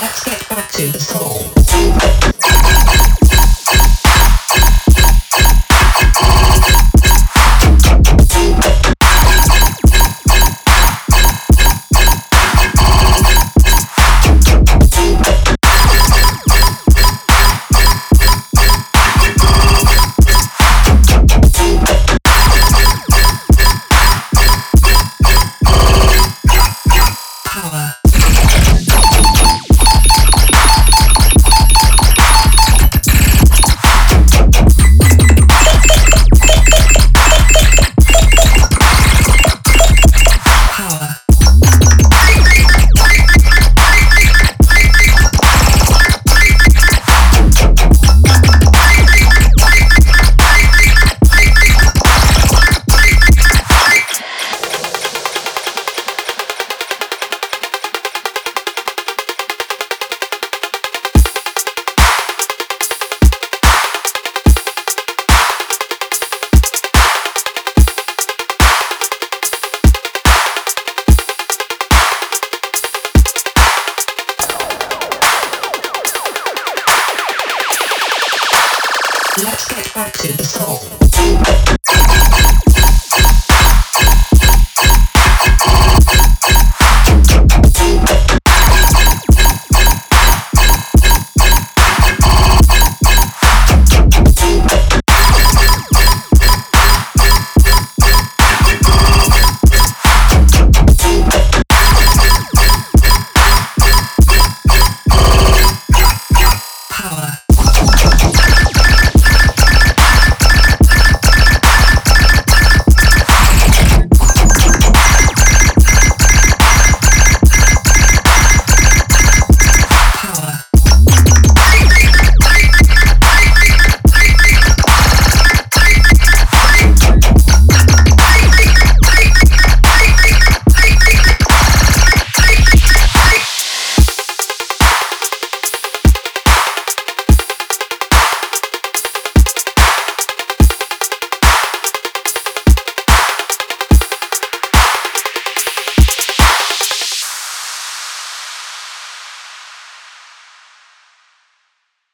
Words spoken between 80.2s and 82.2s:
the song.